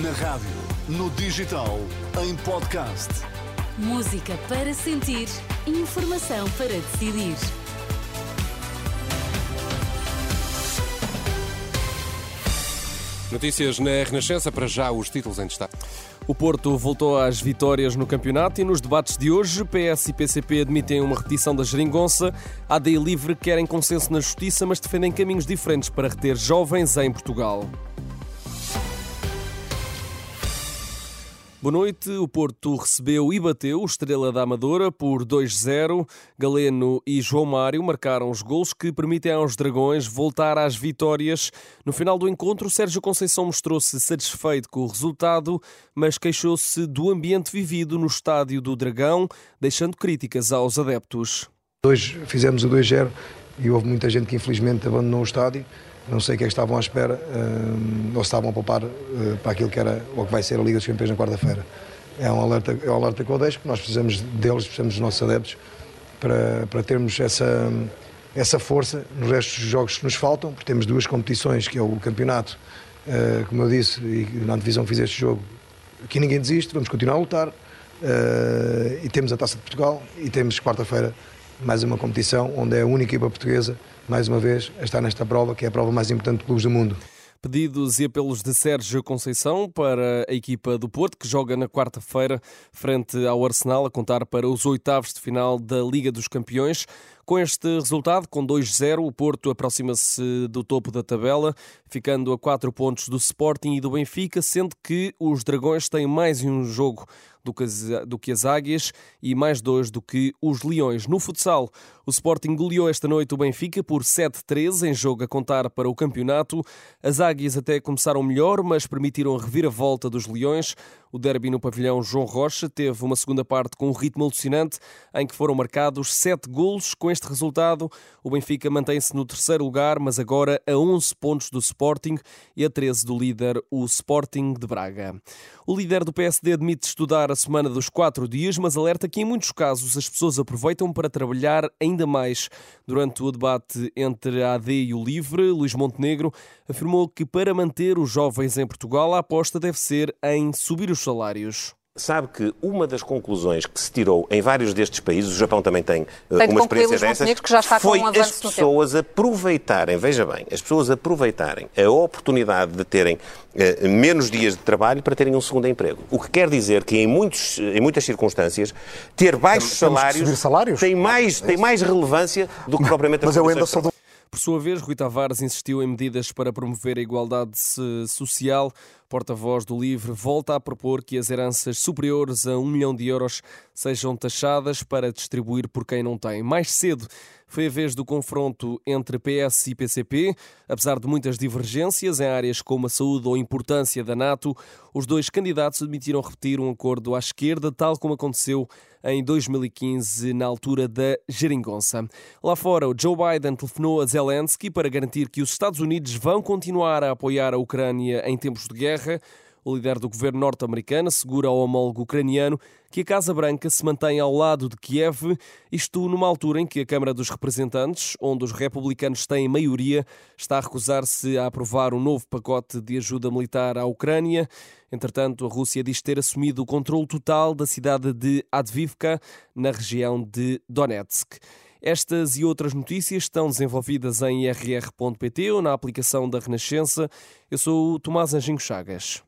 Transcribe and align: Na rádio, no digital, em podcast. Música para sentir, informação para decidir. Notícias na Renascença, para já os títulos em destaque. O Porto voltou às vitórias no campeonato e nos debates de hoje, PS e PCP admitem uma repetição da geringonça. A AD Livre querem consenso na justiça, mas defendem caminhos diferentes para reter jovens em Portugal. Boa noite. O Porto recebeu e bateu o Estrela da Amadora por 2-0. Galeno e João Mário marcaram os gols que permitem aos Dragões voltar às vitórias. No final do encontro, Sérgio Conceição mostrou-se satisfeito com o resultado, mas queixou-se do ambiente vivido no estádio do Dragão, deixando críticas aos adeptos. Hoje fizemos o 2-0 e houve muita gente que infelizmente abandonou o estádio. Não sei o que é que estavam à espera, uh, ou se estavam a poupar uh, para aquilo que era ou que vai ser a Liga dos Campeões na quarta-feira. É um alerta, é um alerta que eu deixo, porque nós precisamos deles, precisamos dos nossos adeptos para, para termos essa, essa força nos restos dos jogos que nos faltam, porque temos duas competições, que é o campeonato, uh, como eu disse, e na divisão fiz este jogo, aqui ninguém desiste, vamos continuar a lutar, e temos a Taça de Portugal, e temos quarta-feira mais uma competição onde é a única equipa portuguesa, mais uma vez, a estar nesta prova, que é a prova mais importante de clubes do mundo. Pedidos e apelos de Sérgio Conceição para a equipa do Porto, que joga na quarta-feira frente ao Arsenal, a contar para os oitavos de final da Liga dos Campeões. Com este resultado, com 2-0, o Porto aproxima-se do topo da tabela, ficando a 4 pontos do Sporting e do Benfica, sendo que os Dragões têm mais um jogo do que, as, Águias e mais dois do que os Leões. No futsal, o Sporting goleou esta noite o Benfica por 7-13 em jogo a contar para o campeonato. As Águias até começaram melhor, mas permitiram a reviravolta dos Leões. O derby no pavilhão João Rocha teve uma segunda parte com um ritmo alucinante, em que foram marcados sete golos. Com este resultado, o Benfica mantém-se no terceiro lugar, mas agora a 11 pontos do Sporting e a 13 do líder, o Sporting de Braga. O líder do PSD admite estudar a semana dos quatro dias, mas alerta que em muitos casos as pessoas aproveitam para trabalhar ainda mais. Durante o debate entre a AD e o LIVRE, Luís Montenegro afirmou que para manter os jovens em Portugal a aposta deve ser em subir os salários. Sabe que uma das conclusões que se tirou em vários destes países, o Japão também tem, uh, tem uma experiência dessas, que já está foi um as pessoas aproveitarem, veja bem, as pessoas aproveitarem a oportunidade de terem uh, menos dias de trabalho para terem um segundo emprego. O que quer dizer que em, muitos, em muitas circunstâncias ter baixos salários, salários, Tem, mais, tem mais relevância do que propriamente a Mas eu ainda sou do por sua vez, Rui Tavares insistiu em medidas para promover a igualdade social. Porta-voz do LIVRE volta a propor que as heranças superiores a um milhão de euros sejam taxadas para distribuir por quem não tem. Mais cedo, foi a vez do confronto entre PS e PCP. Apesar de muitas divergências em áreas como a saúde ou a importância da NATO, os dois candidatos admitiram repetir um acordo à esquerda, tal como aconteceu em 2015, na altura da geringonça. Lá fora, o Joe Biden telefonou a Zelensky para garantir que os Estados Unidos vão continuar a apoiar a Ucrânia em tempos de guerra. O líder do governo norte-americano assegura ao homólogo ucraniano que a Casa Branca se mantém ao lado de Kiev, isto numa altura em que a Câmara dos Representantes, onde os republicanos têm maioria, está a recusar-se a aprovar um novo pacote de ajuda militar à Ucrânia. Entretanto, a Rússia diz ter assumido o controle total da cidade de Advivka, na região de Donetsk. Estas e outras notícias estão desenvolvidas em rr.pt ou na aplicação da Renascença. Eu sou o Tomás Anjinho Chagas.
Na 0.00 0.10
rádio, 0.12 0.48
no 0.88 1.10
digital, 1.10 1.78
em 2.24 2.34
podcast. 2.36 3.10
Música 3.76 4.38
para 4.48 4.72
sentir, 4.72 5.28
informação 5.66 6.48
para 6.52 6.68
decidir. 6.68 7.36
Notícias 13.30 13.78
na 13.78 13.90
Renascença, 14.02 14.50
para 14.50 14.66
já 14.66 14.90
os 14.90 15.10
títulos 15.10 15.38
em 15.38 15.46
destaque. 15.46 15.76
O 16.26 16.34
Porto 16.34 16.78
voltou 16.78 17.18
às 17.18 17.38
vitórias 17.38 17.94
no 17.94 18.06
campeonato 18.06 18.62
e 18.62 18.64
nos 18.64 18.80
debates 18.80 19.18
de 19.18 19.30
hoje, 19.30 19.62
PS 19.62 20.08
e 20.08 20.12
PCP 20.14 20.62
admitem 20.62 21.02
uma 21.02 21.16
repetição 21.16 21.54
da 21.54 21.64
geringonça. 21.64 22.32
A 22.66 22.76
AD 22.76 22.96
Livre 22.96 23.36
querem 23.36 23.66
consenso 23.66 24.10
na 24.10 24.20
justiça, 24.20 24.64
mas 24.64 24.80
defendem 24.80 25.12
caminhos 25.12 25.44
diferentes 25.44 25.90
para 25.90 26.08
reter 26.08 26.34
jovens 26.34 26.96
em 26.96 27.12
Portugal. 27.12 27.68
Boa 31.62 31.70
noite. 31.70 32.10
O 32.10 32.26
Porto 32.26 32.74
recebeu 32.74 33.32
e 33.32 33.38
bateu 33.38 33.82
o 33.82 33.84
Estrela 33.84 34.32
da 34.32 34.42
Amadora 34.42 34.90
por 34.90 35.24
2-0. 35.24 36.04
Galeno 36.36 37.00
e 37.06 37.22
João 37.22 37.44
Mário 37.44 37.80
marcaram 37.80 38.28
os 38.28 38.42
gols 38.42 38.74
que 38.74 38.92
permitem 38.92 39.30
aos 39.30 39.54
Dragões 39.54 40.04
voltar 40.04 40.58
às 40.58 40.74
vitórias. 40.74 41.52
No 41.86 41.92
final 41.92 42.18
do 42.18 42.28
encontro, 42.28 42.68
Sérgio 42.68 43.00
Conceição 43.00 43.44
mostrou-se 43.44 44.00
satisfeito 44.00 44.68
com 44.68 44.80
o 44.80 44.88
resultado, 44.88 45.62
mas 45.94 46.18
queixou-se 46.18 46.84
do 46.84 47.12
ambiente 47.12 47.52
vivido 47.52 47.96
no 47.96 48.08
estádio 48.08 48.60
do 48.60 48.74
Dragão, 48.74 49.28
deixando 49.60 49.96
críticas 49.96 50.50
aos 50.50 50.80
adeptos. 50.80 51.48
Hoje 51.86 52.18
fizemos 52.26 52.64
o 52.64 52.68
2-0 52.68 53.08
e 53.60 53.70
houve 53.70 53.86
muita 53.86 54.10
gente 54.10 54.26
que 54.26 54.34
infelizmente 54.34 54.88
abandonou 54.88 55.20
o 55.20 55.24
estádio. 55.24 55.64
Não 56.08 56.18
sei 56.18 56.34
o 56.34 56.38
que 56.38 56.44
é 56.44 56.46
que 56.46 56.52
estavam 56.52 56.76
à 56.76 56.80
espera, 56.80 57.14
uh, 57.14 58.16
ou 58.16 58.24
se 58.24 58.28
estavam 58.28 58.50
a 58.50 58.52
poupar 58.52 58.82
uh, 58.82 58.90
para 59.42 59.52
aquilo 59.52 59.70
que 59.70 59.78
era 59.78 60.04
ou 60.16 60.26
que 60.26 60.32
vai 60.32 60.42
ser 60.42 60.58
a 60.58 60.62
Liga 60.62 60.78
dos 60.78 60.86
Campeões 60.86 61.10
na 61.10 61.16
quarta-feira. 61.16 61.64
É 62.18 62.30
um 62.30 62.40
alerta, 62.40 62.76
é 62.84 62.90
um 62.90 62.94
alerta 62.94 63.24
que 63.24 63.30
eu 63.30 63.38
deixo, 63.38 63.58
porque 63.58 63.68
nós 63.68 63.78
precisamos 63.78 64.20
deles, 64.20 64.64
precisamos 64.64 64.94
dos 64.94 65.00
nossos 65.00 65.22
adeptos 65.22 65.56
para, 66.20 66.66
para 66.68 66.82
termos 66.82 67.18
essa, 67.20 67.72
essa 68.34 68.58
força 68.58 69.04
nos 69.18 69.30
restos 69.30 69.60
dos 69.60 69.68
jogos 69.68 69.98
que 69.98 70.04
nos 70.04 70.14
faltam, 70.14 70.52
porque 70.52 70.66
temos 70.66 70.86
duas 70.86 71.06
competições, 71.06 71.68
que 71.68 71.78
é 71.78 71.82
o 71.82 71.96
campeonato, 71.96 72.58
uh, 73.06 73.46
como 73.46 73.62
eu 73.62 73.70
disse, 73.70 74.00
e 74.00 74.28
na 74.44 74.56
divisão 74.56 74.84
fiz 74.84 74.98
este 74.98 75.20
jogo, 75.20 75.40
aqui 76.04 76.18
ninguém 76.18 76.40
desiste, 76.40 76.74
vamos 76.74 76.88
continuar 76.88 77.14
a 77.14 77.18
lutar, 77.18 77.52
e 79.04 79.08
temos 79.10 79.32
a 79.32 79.36
Taça 79.36 79.54
de 79.54 79.62
Portugal, 79.62 80.02
e 80.18 80.28
temos 80.28 80.58
quarta-feira 80.58 81.14
mais 81.64 81.82
uma 81.82 81.96
competição 81.96 82.52
onde 82.56 82.76
é 82.76 82.82
a 82.82 82.86
única 82.86 83.14
equipa 83.14 83.30
portuguesa, 83.30 83.78
mais 84.08 84.28
uma 84.28 84.38
vez, 84.38 84.72
a 84.80 84.84
estar 84.84 85.00
nesta 85.00 85.24
prova, 85.24 85.54
que 85.54 85.64
é 85.64 85.68
a 85.68 85.70
prova 85.70 85.92
mais 85.92 86.10
importante 86.10 86.40
de 86.40 86.44
clubes 86.44 86.64
do 86.64 86.70
mundo. 86.70 86.96
Pedidos 87.40 87.98
e 87.98 88.04
apelos 88.04 88.40
de 88.40 88.54
Sérgio 88.54 89.02
Conceição 89.02 89.68
para 89.68 90.24
a 90.28 90.32
equipa 90.32 90.78
do 90.78 90.88
Porto, 90.88 91.18
que 91.18 91.26
joga 91.26 91.56
na 91.56 91.68
quarta-feira 91.68 92.40
frente 92.70 93.26
ao 93.26 93.44
Arsenal, 93.44 93.84
a 93.84 93.90
contar 93.90 94.24
para 94.24 94.48
os 94.48 94.64
oitavos 94.64 95.12
de 95.12 95.20
final 95.20 95.58
da 95.58 95.82
Liga 95.82 96.12
dos 96.12 96.28
Campeões. 96.28 96.86
Com 97.32 97.38
este 97.38 97.66
resultado, 97.76 98.28
com 98.28 98.46
2-0, 98.46 99.06
o 99.06 99.10
Porto 99.10 99.48
aproxima-se 99.48 100.46
do 100.50 100.62
topo 100.62 100.90
da 100.90 101.02
tabela, 101.02 101.54
ficando 101.86 102.30
a 102.30 102.38
4 102.38 102.70
pontos 102.70 103.08
do 103.08 103.16
Sporting 103.16 103.72
e 103.72 103.80
do 103.80 103.92
Benfica, 103.92 104.42
sendo 104.42 104.76
que 104.84 105.14
os 105.18 105.42
Dragões 105.42 105.88
têm 105.88 106.06
mais 106.06 106.44
um 106.44 106.62
jogo 106.62 107.06
do 107.42 108.18
que, 108.18 108.30
as, 108.30 108.44
Águias 108.44 108.92
e 109.22 109.34
mais 109.34 109.60
dois 109.60 109.90
do 109.90 110.00
que 110.00 110.32
os 110.40 110.62
Leões. 110.62 111.06
No 111.06 111.18
futsal, 111.18 111.70
o 112.06 112.10
Sporting 112.10 112.54
goleou 112.54 112.88
esta 112.88 113.08
noite 113.08 113.34
o 113.34 113.36
Benfica 113.36 113.82
por 113.82 114.02
7-13 114.02 114.90
em 114.90 114.94
jogo 114.94 115.24
a 115.24 115.28
contar 115.28 115.68
para 115.70 115.88
o 115.88 115.94
campeonato. 115.94 116.62
As 117.02 117.18
Águias 117.18 117.56
até 117.56 117.80
começaram 117.80 118.22
melhor, 118.22 118.62
mas 118.62 118.86
permitiram 118.86 119.34
a 119.34 119.40
reviravolta 119.40 120.08
dos 120.08 120.26
Leões. 120.26 120.76
O 121.12 121.18
derby 121.18 121.50
no 121.50 121.60
pavilhão 121.60 122.02
João 122.02 122.24
Rocha 122.24 122.70
teve 122.70 123.04
uma 123.04 123.14
segunda 123.14 123.44
parte 123.44 123.76
com 123.76 123.90
um 123.90 123.92
ritmo 123.92 124.24
alucinante, 124.24 124.78
em 125.14 125.26
que 125.26 125.34
foram 125.34 125.54
marcados 125.54 126.14
sete 126.14 126.48
golos. 126.48 126.94
Com 126.94 127.10
este 127.10 127.28
resultado, 127.28 127.90
o 128.24 128.30
Benfica 128.30 128.70
mantém-se 128.70 129.14
no 129.14 129.26
terceiro 129.26 129.62
lugar, 129.62 129.98
mas 129.98 130.18
agora 130.18 130.58
a 130.66 130.74
11 130.74 131.14
pontos 131.16 131.50
do 131.50 131.58
Sporting 131.58 132.16
e 132.56 132.64
a 132.64 132.70
13 132.70 133.04
do 133.04 133.18
líder, 133.18 133.62
o 133.70 133.84
Sporting 133.84 134.54
de 134.54 134.66
Braga. 134.66 135.20
O 135.66 135.76
líder 135.76 136.02
do 136.02 136.14
PSD 136.14 136.54
admite 136.54 136.86
estudar 136.86 137.30
a 137.30 137.36
semana 137.36 137.68
dos 137.68 137.90
quatro 137.90 138.26
dias, 138.26 138.56
mas 138.56 138.74
alerta 138.74 139.06
que 139.06 139.20
em 139.20 139.24
muitos 139.24 139.52
casos 139.52 139.98
as 139.98 140.08
pessoas 140.08 140.38
aproveitam 140.38 140.90
para 140.94 141.10
trabalhar 141.10 141.70
ainda 141.78 142.06
mais. 142.06 142.48
Durante 142.86 143.22
o 143.22 143.30
debate 143.30 143.92
entre 143.94 144.42
a 144.42 144.54
AD 144.54 144.72
e 144.72 144.94
o 144.94 145.04
LIVRE, 145.04 145.50
Luís 145.50 145.74
Montenegro 145.74 146.32
afirmou 146.66 147.06
que 147.06 147.26
para 147.26 147.52
manter 147.52 147.98
os 147.98 148.10
jovens 148.10 148.56
em 148.56 148.66
Portugal 148.66 149.14
a 149.14 149.18
aposta 149.18 149.60
deve 149.60 149.78
ser 149.78 150.14
em 150.24 150.52
subir 150.54 150.90
os 150.90 151.01
salários. 151.02 151.74
Sabe 151.94 152.28
que 152.28 152.54
uma 152.62 152.86
das 152.86 153.02
conclusões 153.02 153.66
que 153.66 153.78
se 153.78 153.92
tirou 153.92 154.26
em 154.30 154.40
vários 154.40 154.72
destes 154.72 154.98
países, 154.98 155.30
o 155.30 155.36
Japão 155.36 155.60
também 155.60 155.82
tem, 155.82 156.06
uh, 156.30 156.38
tem 156.38 156.48
uma 156.48 156.60
experiência 156.60 156.98
dessas, 156.98 157.40
que 157.40 157.50
já 157.50 157.60
está 157.60 157.78
foi 157.78 157.98
um 157.98 158.06
as 158.06 158.40
pessoas 158.40 158.94
aproveitarem, 158.94 159.98
veja 159.98 160.24
bem, 160.24 160.46
as 160.50 160.62
pessoas 160.62 160.90
aproveitarem 160.90 161.68
a 161.76 161.90
oportunidade 161.90 162.72
de 162.72 162.82
terem 162.82 163.16
uh, 163.16 163.88
menos 163.90 164.30
dias 164.30 164.54
de 164.54 164.62
trabalho 164.62 165.02
para 165.02 165.14
terem 165.14 165.36
um 165.36 165.40
segundo 165.42 165.68
emprego. 165.68 166.02
O 166.10 166.18
que 166.18 166.30
quer 166.30 166.48
dizer 166.48 166.82
que 166.82 166.96
em, 166.96 167.06
muitos, 167.06 167.58
em 167.58 167.80
muitas 167.82 168.06
circunstâncias 168.06 168.72
ter 169.14 169.36
baixos 169.36 169.72
salários, 169.72 170.38
salários, 170.38 170.80
Tem, 170.80 170.94
mais, 170.94 171.42
tem 171.42 171.58
mais 171.58 171.82
relevância 171.82 172.48
do 172.66 172.78
que 172.78 172.84
propriamente 172.84 173.22
a 173.24 173.26
Mas 173.26 173.36
eu 173.36 173.46
ainda 173.46 173.66
sou 173.66 173.82
do 173.82 173.92
por 174.32 174.38
sua 174.38 174.58
vez, 174.58 174.80
Rui 174.80 174.94
Tavares 174.94 175.42
insistiu 175.42 175.82
em 175.82 175.86
medidas 175.86 176.32
para 176.32 176.50
promover 176.50 176.96
a 176.96 177.02
igualdade 177.02 177.50
social. 178.08 178.72
Porta-voz 179.12 179.66
do 179.66 179.78
LIVRE 179.78 180.10
volta 180.10 180.54
a 180.54 180.60
propor 180.60 181.04
que 181.04 181.18
as 181.18 181.28
heranças 181.28 181.76
superiores 181.76 182.46
a 182.46 182.56
um 182.56 182.64
milhão 182.64 182.94
de 182.94 183.06
euros 183.06 183.42
sejam 183.74 184.16
taxadas 184.16 184.82
para 184.82 185.12
distribuir 185.12 185.68
por 185.68 185.84
quem 185.84 186.02
não 186.02 186.16
tem. 186.16 186.42
Mais 186.42 186.70
cedo, 186.70 187.06
foi 187.52 187.66
a 187.66 187.68
vez 187.68 187.94
do 187.94 188.02
confronto 188.02 188.80
entre 188.86 189.18
PS 189.18 189.66
e 189.66 189.74
PCP. 189.74 190.34
Apesar 190.66 190.98
de 190.98 191.06
muitas 191.06 191.36
divergências 191.36 192.18
em 192.18 192.24
áreas 192.24 192.62
como 192.62 192.86
a 192.86 192.88
saúde 192.88 193.28
ou 193.28 193.34
a 193.34 193.38
importância 193.38 194.02
da 194.02 194.16
NATO, 194.16 194.56
os 194.94 195.04
dois 195.04 195.28
candidatos 195.28 195.82
admitiram 195.82 196.22
repetir 196.22 196.58
um 196.58 196.70
acordo 196.70 197.14
à 197.14 197.18
esquerda, 197.18 197.70
tal 197.70 197.98
como 197.98 198.14
aconteceu 198.14 198.66
em 199.04 199.22
2015, 199.22 200.32
na 200.32 200.46
altura 200.46 200.88
da 200.88 201.18
geringonça. 201.28 202.08
Lá 202.42 202.56
fora, 202.56 202.88
o 202.88 202.94
Joe 202.98 203.16
Biden 203.16 203.56
telefonou 203.56 204.00
a 204.00 204.06
Zelensky 204.06 204.70
para 204.70 204.88
garantir 204.88 205.28
que 205.28 205.42
os 205.42 205.50
Estados 205.50 205.80
Unidos 205.80 206.14
vão 206.14 206.40
continuar 206.40 207.04
a 207.04 207.10
apoiar 207.10 207.52
a 207.52 207.58
Ucrânia 207.58 208.22
em 208.26 208.38
tempos 208.38 208.66
de 208.66 208.78
guerra. 209.02 209.20
O 209.64 209.76
líder 209.76 210.00
do 210.00 210.08
governo 210.08 210.40
norte-americano 210.40 211.06
assegura 211.06 211.46
ao 211.46 211.56
homólogo 211.58 212.02
ucraniano 212.02 212.58
que 212.90 213.02
a 213.02 213.04
Casa 213.04 213.32
Branca 213.32 213.70
se 213.70 213.84
mantém 213.84 214.18
ao 214.18 214.34
lado 214.34 214.68
de 214.68 214.76
Kiev, 214.76 215.38
isto 215.70 216.08
numa 216.08 216.26
altura 216.26 216.60
em 216.60 216.66
que 216.66 216.80
a 216.80 216.86
Câmara 216.86 217.14
dos 217.14 217.30
Representantes, 217.30 218.16
onde 218.20 218.44
os 218.44 218.50
republicanos 218.50 219.24
têm 219.24 219.46
maioria, 219.48 220.04
está 220.36 220.58
a 220.58 220.60
recusar-se 220.60 221.38
a 221.38 221.46
aprovar 221.46 221.94
um 221.94 222.00
novo 222.00 222.26
pacote 222.26 222.80
de 222.80 222.96
ajuda 222.96 223.30
militar 223.30 223.78
à 223.78 223.86
Ucrânia. 223.86 224.48
Entretanto, 224.90 225.46
a 225.46 225.48
Rússia 225.48 225.84
diz 225.84 226.02
ter 226.02 226.18
assumido 226.18 226.60
o 226.60 226.66
controle 226.66 227.06
total 227.06 227.54
da 227.54 227.64
cidade 227.64 228.12
de 228.12 228.44
Advivka, 228.50 229.20
na 229.54 229.70
região 229.70 230.20
de 230.20 230.60
Donetsk. 230.68 231.38
Estas 231.84 232.36
e 232.36 232.44
outras 232.44 232.72
notícias 232.72 233.24
estão 233.24 233.48
desenvolvidas 233.48 234.22
em 234.22 234.48
rr.pt 234.48 235.50
ou 235.50 235.60
na 235.60 235.72
aplicação 235.72 236.30
da 236.30 236.38
Renascença. 236.38 237.10
Eu 237.50 237.58
sou 237.58 237.94
o 237.94 237.98
Tomás 237.98 238.32
Anjinho 238.32 238.60
Chagas. 238.60 239.20